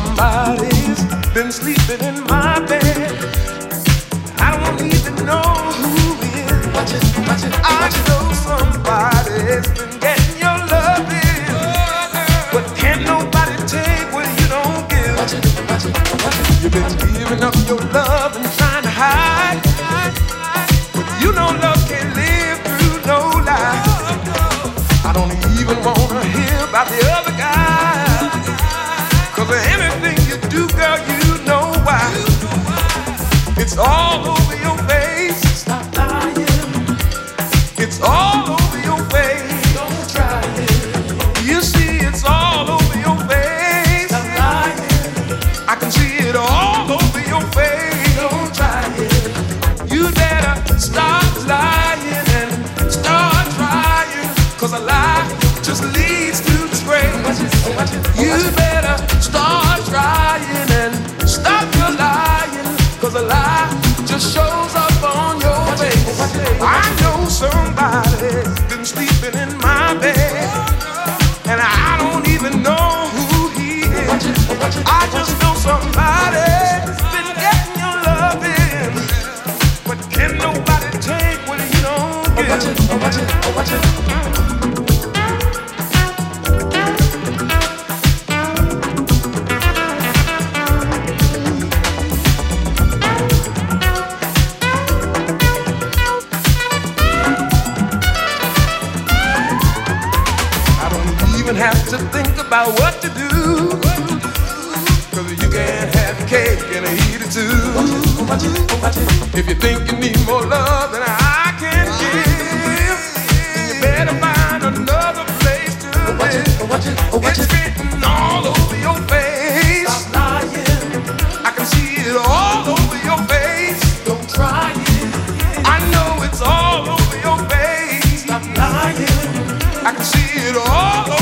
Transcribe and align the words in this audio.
Somebody's 0.00 1.04
been 1.34 1.52
sleeping 1.52 2.00
in 2.00 2.24
my 2.24 2.58
bed. 2.66 3.12
I 4.38 4.56
don't 4.56 4.80
even 4.80 5.26
know 5.26 5.44
who 5.76 6.16
is. 6.24 6.66
Watch 6.72 6.92
it, 6.96 7.04
watch 7.28 7.44
it. 7.44 7.52
I 7.62 7.88
know 8.08 8.24
somebody's 8.48 9.68
been 9.76 9.92
getting 10.00 10.36
your 10.40 10.56
love 10.72 11.04
in. 11.04 11.52
But 12.52 12.64
can't 12.80 13.02
nobody 13.04 13.56
take 13.68 14.08
what 14.14 14.24
you 14.40 14.46
don't 14.48 14.88
give. 14.88 15.16
Watch 15.20 15.34
it, 15.36 15.44
watch 15.68 15.84
it, 15.84 15.94
watch 16.24 16.38
it. 16.40 16.62
You've 16.62 16.72
been 16.72 16.96
giving 17.12 17.44
up 17.44 17.54
your 17.68 17.80
love 17.92 18.36
and 18.36 18.48
trying 18.56 18.84
to 18.84 18.92
hide. 19.02 19.60
But 20.96 21.06
you 21.20 21.30
know 21.32 21.52
love 21.60 21.80
can't 21.88 22.10
live 22.16 22.58
through 22.64 22.96
no 23.04 23.20
lie. 23.44 23.84
I 25.04 25.12
don't 25.12 25.32
even 25.60 25.76
wanna 25.84 26.24
hear 26.24 26.56
about 26.68 26.88
the 26.88 27.00
other. 27.12 27.39
It's 33.72 33.78
all 33.78 34.28
over 34.30 34.56
your 34.56 34.76
face. 34.88 35.40
Stop 35.60 35.96
lying. 35.96 36.34
It's 37.78 38.00
all. 38.02 38.49
about 102.50 102.80
what 102.80 103.00
to 103.00 103.06
do. 103.10 103.28
Cause 105.14 105.30
you 105.30 105.48
can't 105.54 105.94
have 105.94 106.18
cake 106.28 106.58
and 106.74 106.84
eat 107.06 107.22
it 107.22 107.30
too. 107.30 107.46
If 109.38 109.46
you 109.48 109.54
think 109.54 109.86
you 109.88 109.96
need 109.96 110.18
more 110.26 110.44
love 110.44 110.90
than 110.90 111.02
I 111.06 111.54
can 111.62 111.86
give, 112.02 113.00
then 113.46 113.68
you 113.70 113.80
better 113.80 114.16
find 114.18 114.64
another 114.64 115.24
place 115.38 115.76
to 115.78 115.90
live. 116.18 117.22
It's 117.30 117.46
written 117.54 118.02
all 118.02 118.44
over 118.44 118.76
your 118.82 118.98
face. 119.06 119.86
Stop 119.86 120.42
lying. 120.42 120.66
I 121.46 121.52
can 121.54 121.66
see 121.66 122.02
it 122.02 122.16
all 122.18 122.66
over 122.66 122.98
your 123.06 123.20
face. 123.30 123.80
Don't 124.04 124.28
try 124.28 124.72
it. 124.74 125.64
I 125.64 125.78
know 125.92 126.24
it's 126.26 126.42
all 126.42 126.98
over 126.98 127.16
your 127.22 127.38
face. 127.48 128.24
Stop 128.24 128.42
lying. 128.58 129.06
I 129.86 129.92
can 129.94 130.04
see 130.04 130.50
it 130.50 130.56
all 130.56 131.12
over 131.12 131.19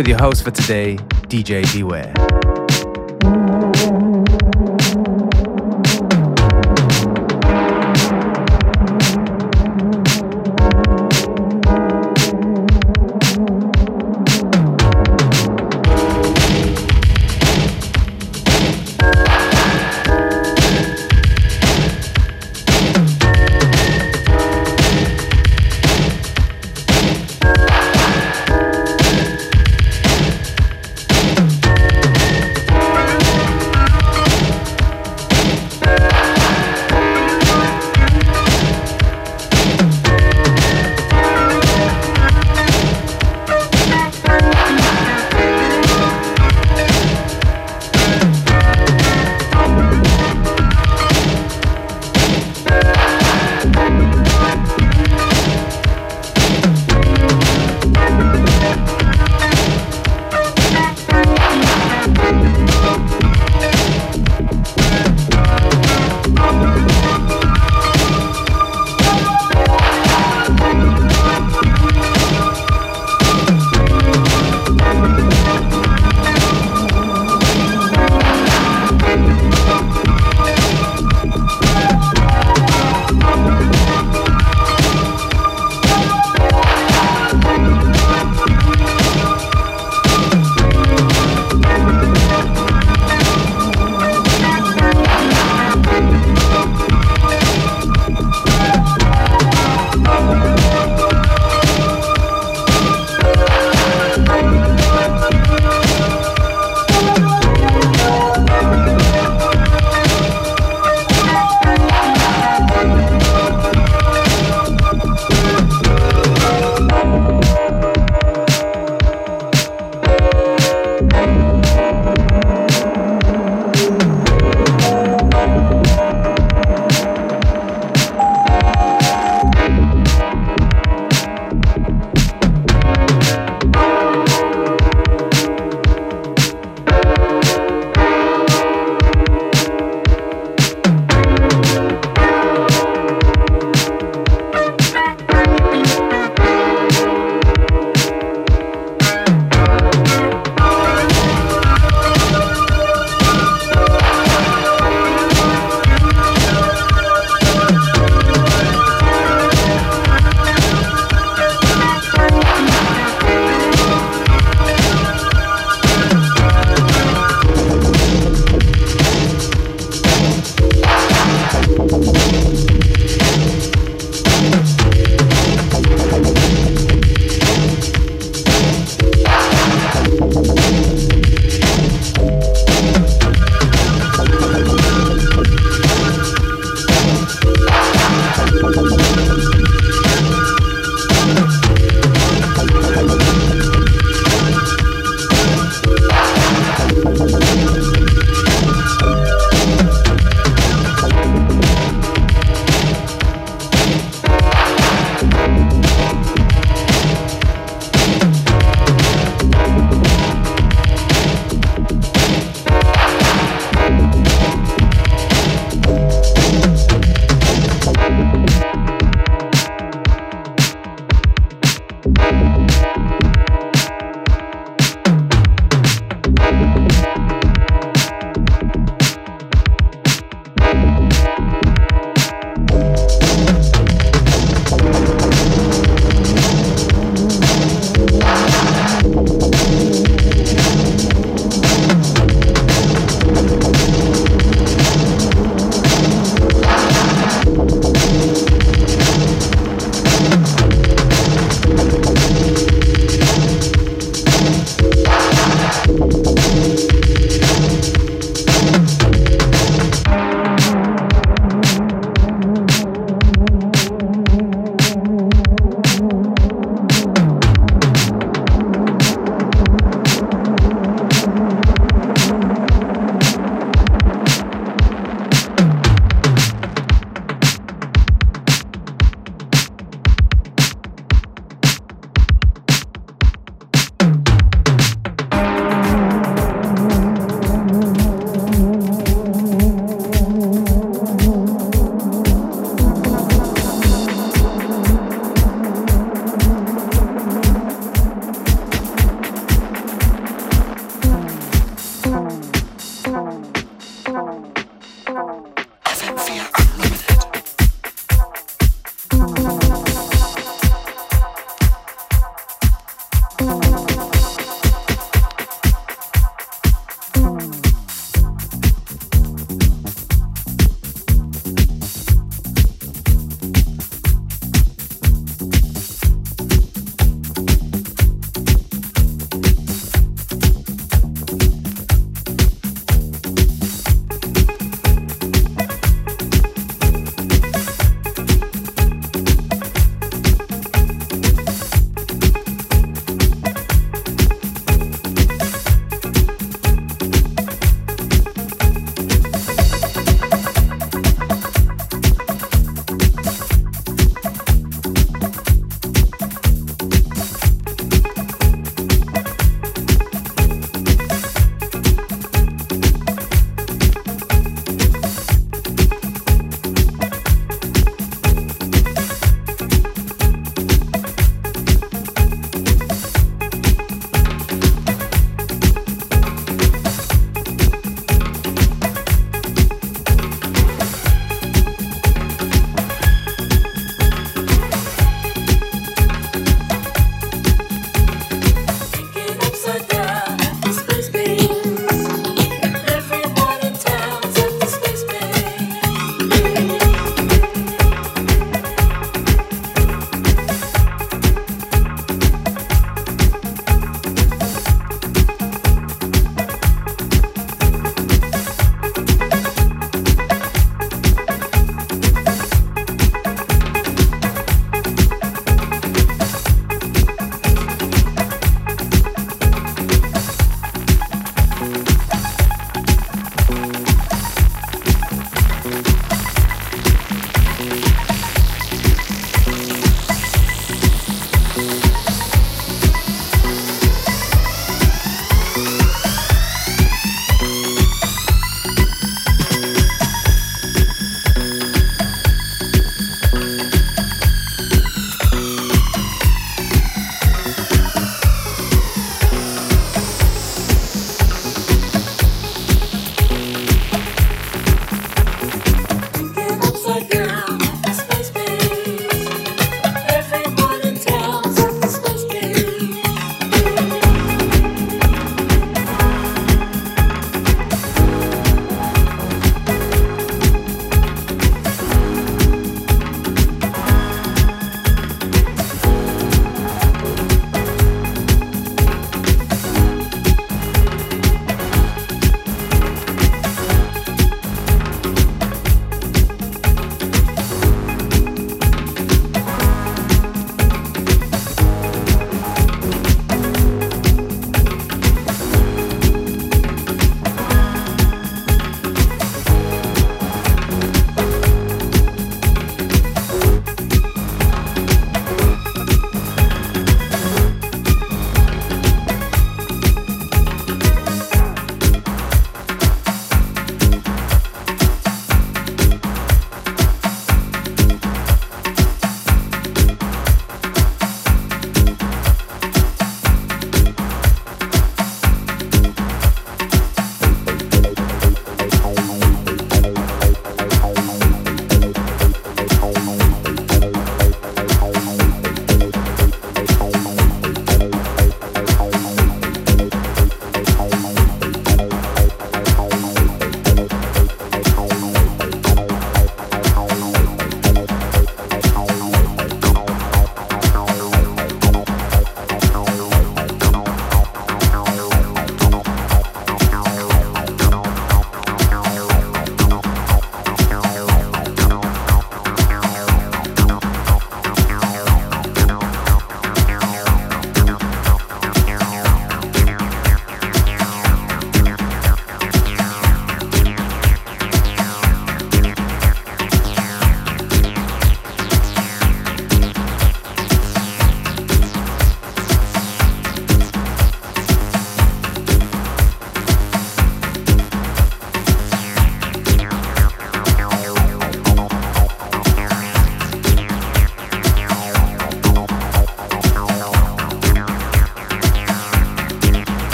with 0.00 0.08
your 0.08 0.18
host 0.18 0.42
for 0.42 0.50
today, 0.50 0.96
DJ 1.28 1.70
Beware. 1.74 2.29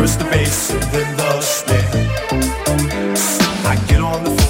First 0.00 0.18
the 0.18 0.24
bass 0.30 0.70
and 0.70 0.82
then 0.84 1.16
the 1.18 1.40
snare. 1.42 1.90
I 3.66 3.76
get 3.86 4.00
on 4.00 4.24
the 4.24 4.49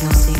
danser. 0.00 0.39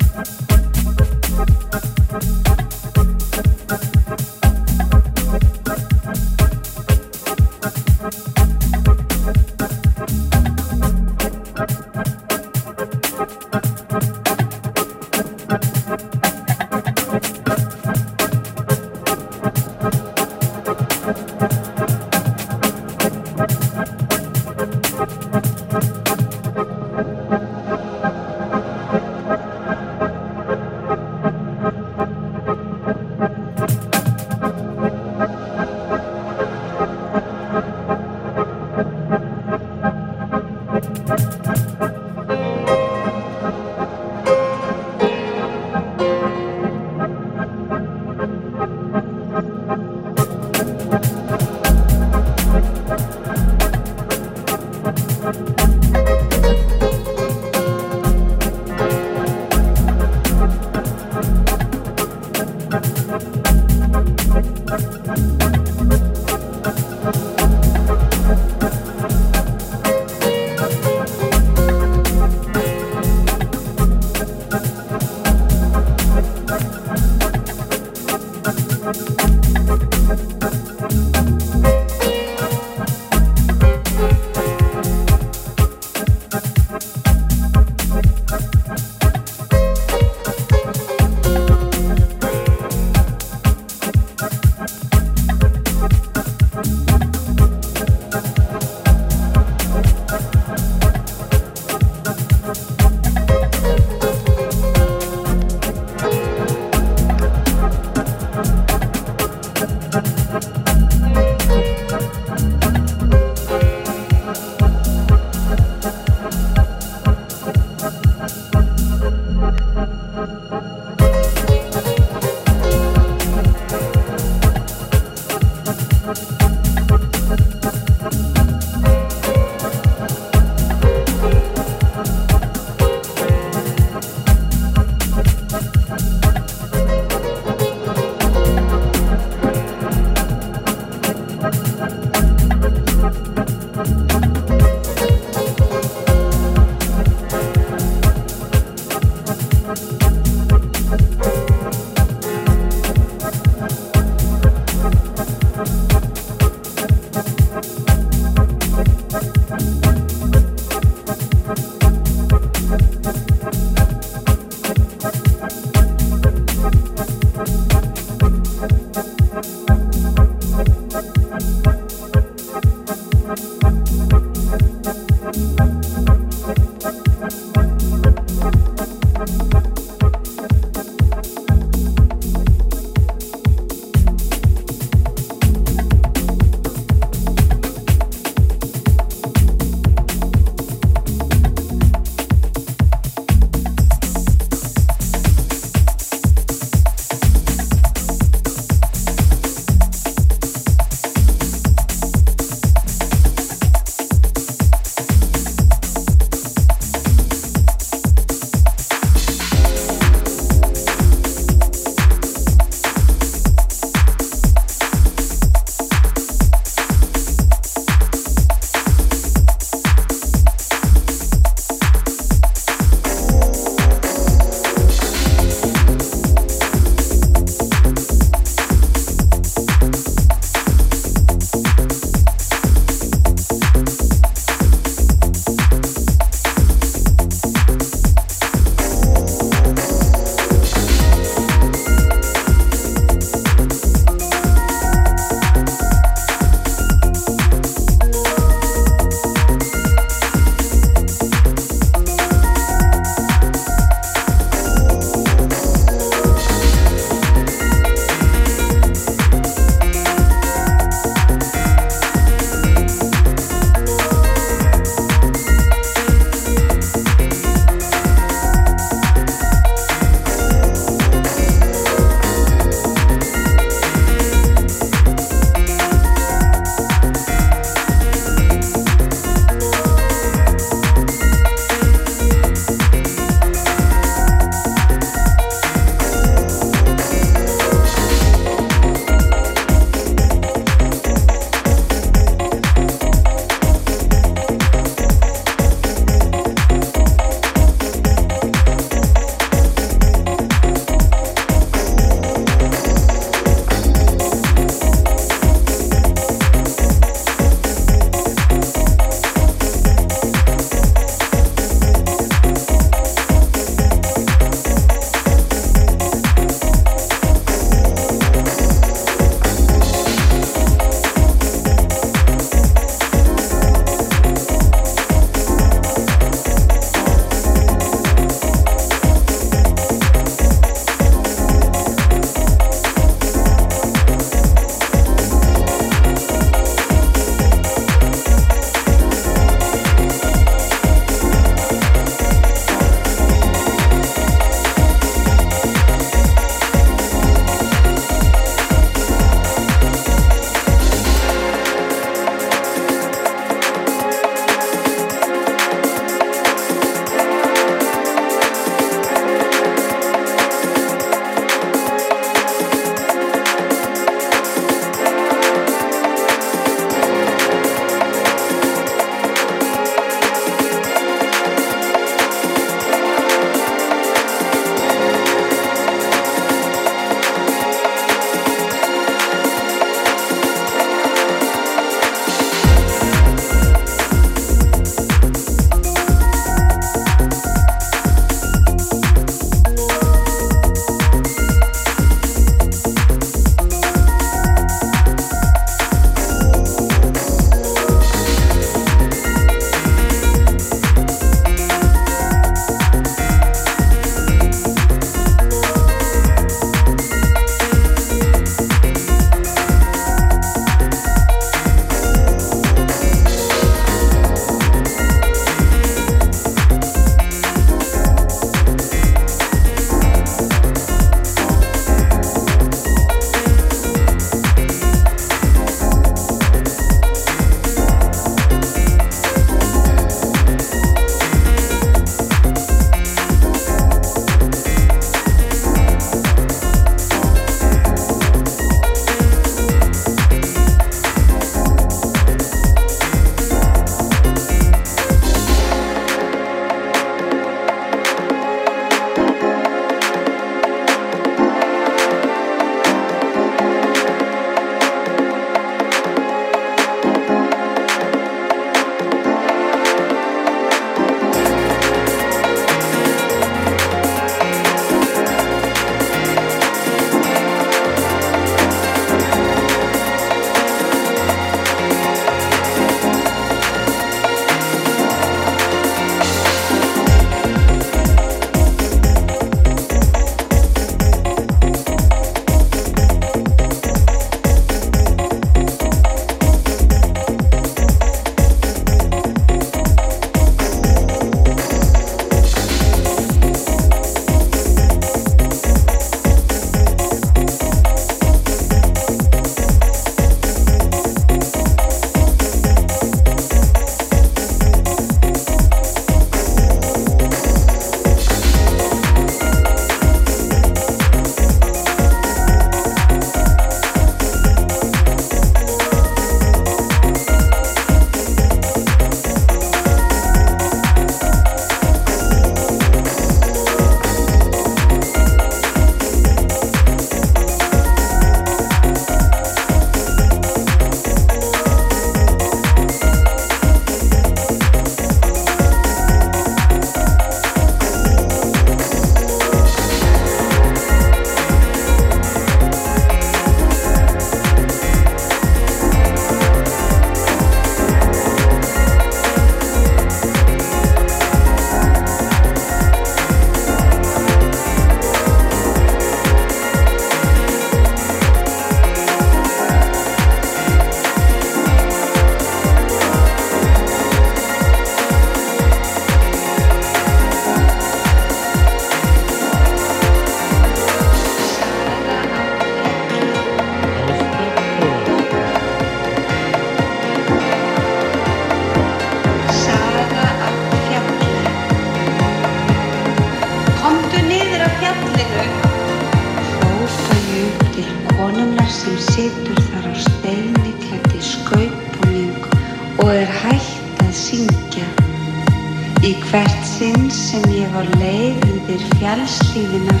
Undir 599.21 599.27
fjallslíðina 599.27 600.00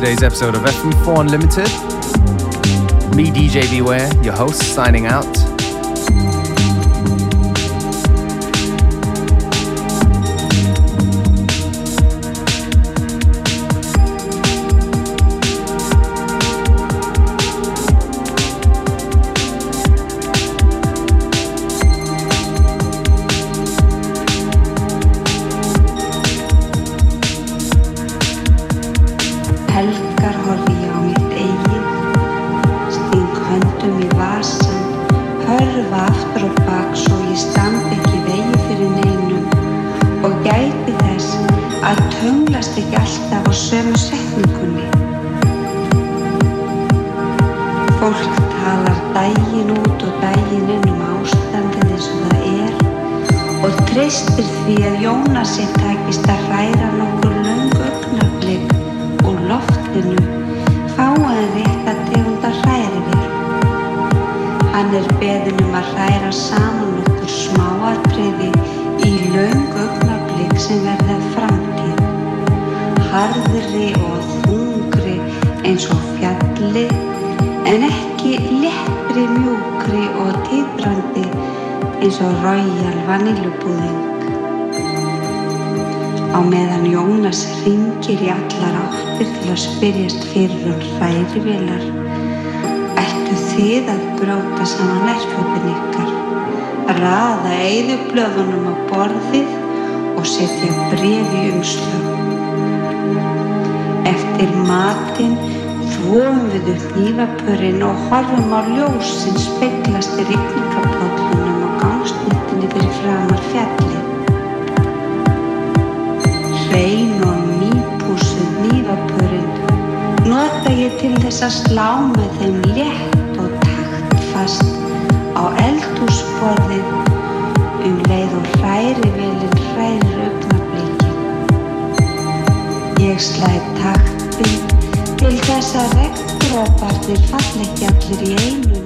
today's 0.00 0.22
episode 0.22 0.54
of 0.54 0.62
FM4 0.62 1.20
Unlimited. 1.22 1.66
Me, 3.16 3.32
DJ 3.32 3.68
Beware, 3.68 4.08
your 4.22 4.34
host, 4.34 4.62
signing 4.62 5.06
out. 5.06 5.47
Að 42.18 42.24
tönglast 42.24 42.78
ekki 42.78 42.96
alltaf 42.98 43.46
á 43.46 43.52
sömu 43.54 43.98
setningunni. 43.98 44.86
Fólk 47.98 48.38
talar 48.54 48.98
daginn 49.14 49.70
út 49.70 50.02
og 50.02 50.14
daginn 50.22 50.70
inn 50.74 50.88
um 50.90 51.04
ástandið 51.12 51.92
eins 51.94 52.08
og 52.10 52.24
það 52.24 52.40
er 52.48 52.74
og 53.66 53.78
treystir 53.90 54.48
því 54.64 54.76
að 54.88 54.98
Jónasi 55.04 55.66
takist 55.76 56.26
að 56.32 56.42
hræra 56.48 56.90
nokkur 56.96 57.38
löng 57.46 57.78
augnablik 57.86 58.74
úr 59.28 59.38
loftinu 59.50 60.18
fáaði 60.96 61.46
rétt 61.54 61.92
að 61.92 62.02
tegunda 62.10 62.52
hræri 62.62 63.04
við. 63.06 63.30
Hann 64.74 64.98
er 65.02 65.08
beðin 65.22 65.64
um 65.68 65.78
að 65.82 65.94
hræra 65.94 66.34
saman 66.34 66.98
nokkur 66.98 67.32
smáatriði 67.36 68.52
í 69.06 69.14
löng 69.36 69.66
augnablik 69.86 70.58
sem 70.66 70.82
verða 70.86 71.22
framtíð. 71.30 71.57
Harðri 73.08 73.92
og 74.04 74.24
þungri 74.44 75.14
eins 75.64 75.86
og 75.88 76.00
fjalli 76.18 76.82
en 77.68 77.86
ekki 77.86 78.34
lettri, 78.60 79.22
mjúkri 79.32 80.02
og 80.20 80.34
titrandi 80.48 81.24
eins 82.02 82.18
og 82.24 82.44
Royal 82.44 82.98
Vanillubúðing. 83.08 84.02
Á 86.36 86.38
meðan 86.44 86.84
Jónas 86.92 87.40
ringir 87.64 88.20
í 88.26 88.28
allar 88.34 88.76
áttir 88.82 89.32
til 89.38 89.54
að 89.54 89.62
spyrjast 89.64 90.28
fyrir 90.34 90.68
um 90.74 90.84
hrærivélar, 90.98 91.88
ættu 93.04 93.40
þið 93.54 93.88
að 93.94 94.04
bróta 94.20 94.68
saman 94.74 95.00
nærföpun 95.08 95.72
ykkar, 95.72 96.12
raða 97.00 97.56
eyðublöðunum 97.70 98.68
á 98.68 98.74
borðið 98.92 99.56
og 100.18 100.30
setja 100.36 100.70
bref 100.92 101.34
í 101.40 101.48
umslög. 101.54 102.07
Eftir 104.38 104.54
matinn 104.68 105.32
þvóum 105.90 106.44
við 106.52 106.68
upp 106.70 106.92
nývapurinn 106.94 107.80
og 107.82 108.02
horfum 108.06 108.52
á 108.54 108.62
ljós 108.70 109.08
sem 109.24 109.34
speglast 109.42 110.14
í 110.14 110.26
rigningapállunum 110.28 111.64
á 111.66 111.70
gangsnittinni 111.80 112.68
fyrir 112.70 112.92
framar 113.00 113.40
fjallið. 113.48 114.06
Hrein 116.60 117.18
og 117.26 117.40
nýpúsuð 117.48 118.52
nývapurinn 118.68 119.50
nota 120.30 120.70
ég 120.70 120.94
til 121.02 121.10
þess 121.24 121.42
að 121.48 121.54
slá 121.56 121.88
með 122.12 122.30
þeim 122.38 122.58
létt 122.76 123.34
og 123.42 123.50
taktfast 123.64 124.70
á 125.34 125.50
eldhúsborðið 125.64 126.86
um 127.88 127.98
leið 128.06 128.38
og 128.38 128.46
hrærivelin 128.54 129.58
hrærir 129.72 130.16
augnablikin. 130.28 131.18
Ég 133.02 133.18
slæði 133.32 133.66
taktin 133.82 134.17
til 135.18 135.34
þess 135.46 135.74
að 135.80 135.94
regndróparnir 135.98 137.24
fall 137.30 137.62
ekki 137.64 137.88
allir 137.90 138.26
í 138.28 138.36
einu 138.44 138.77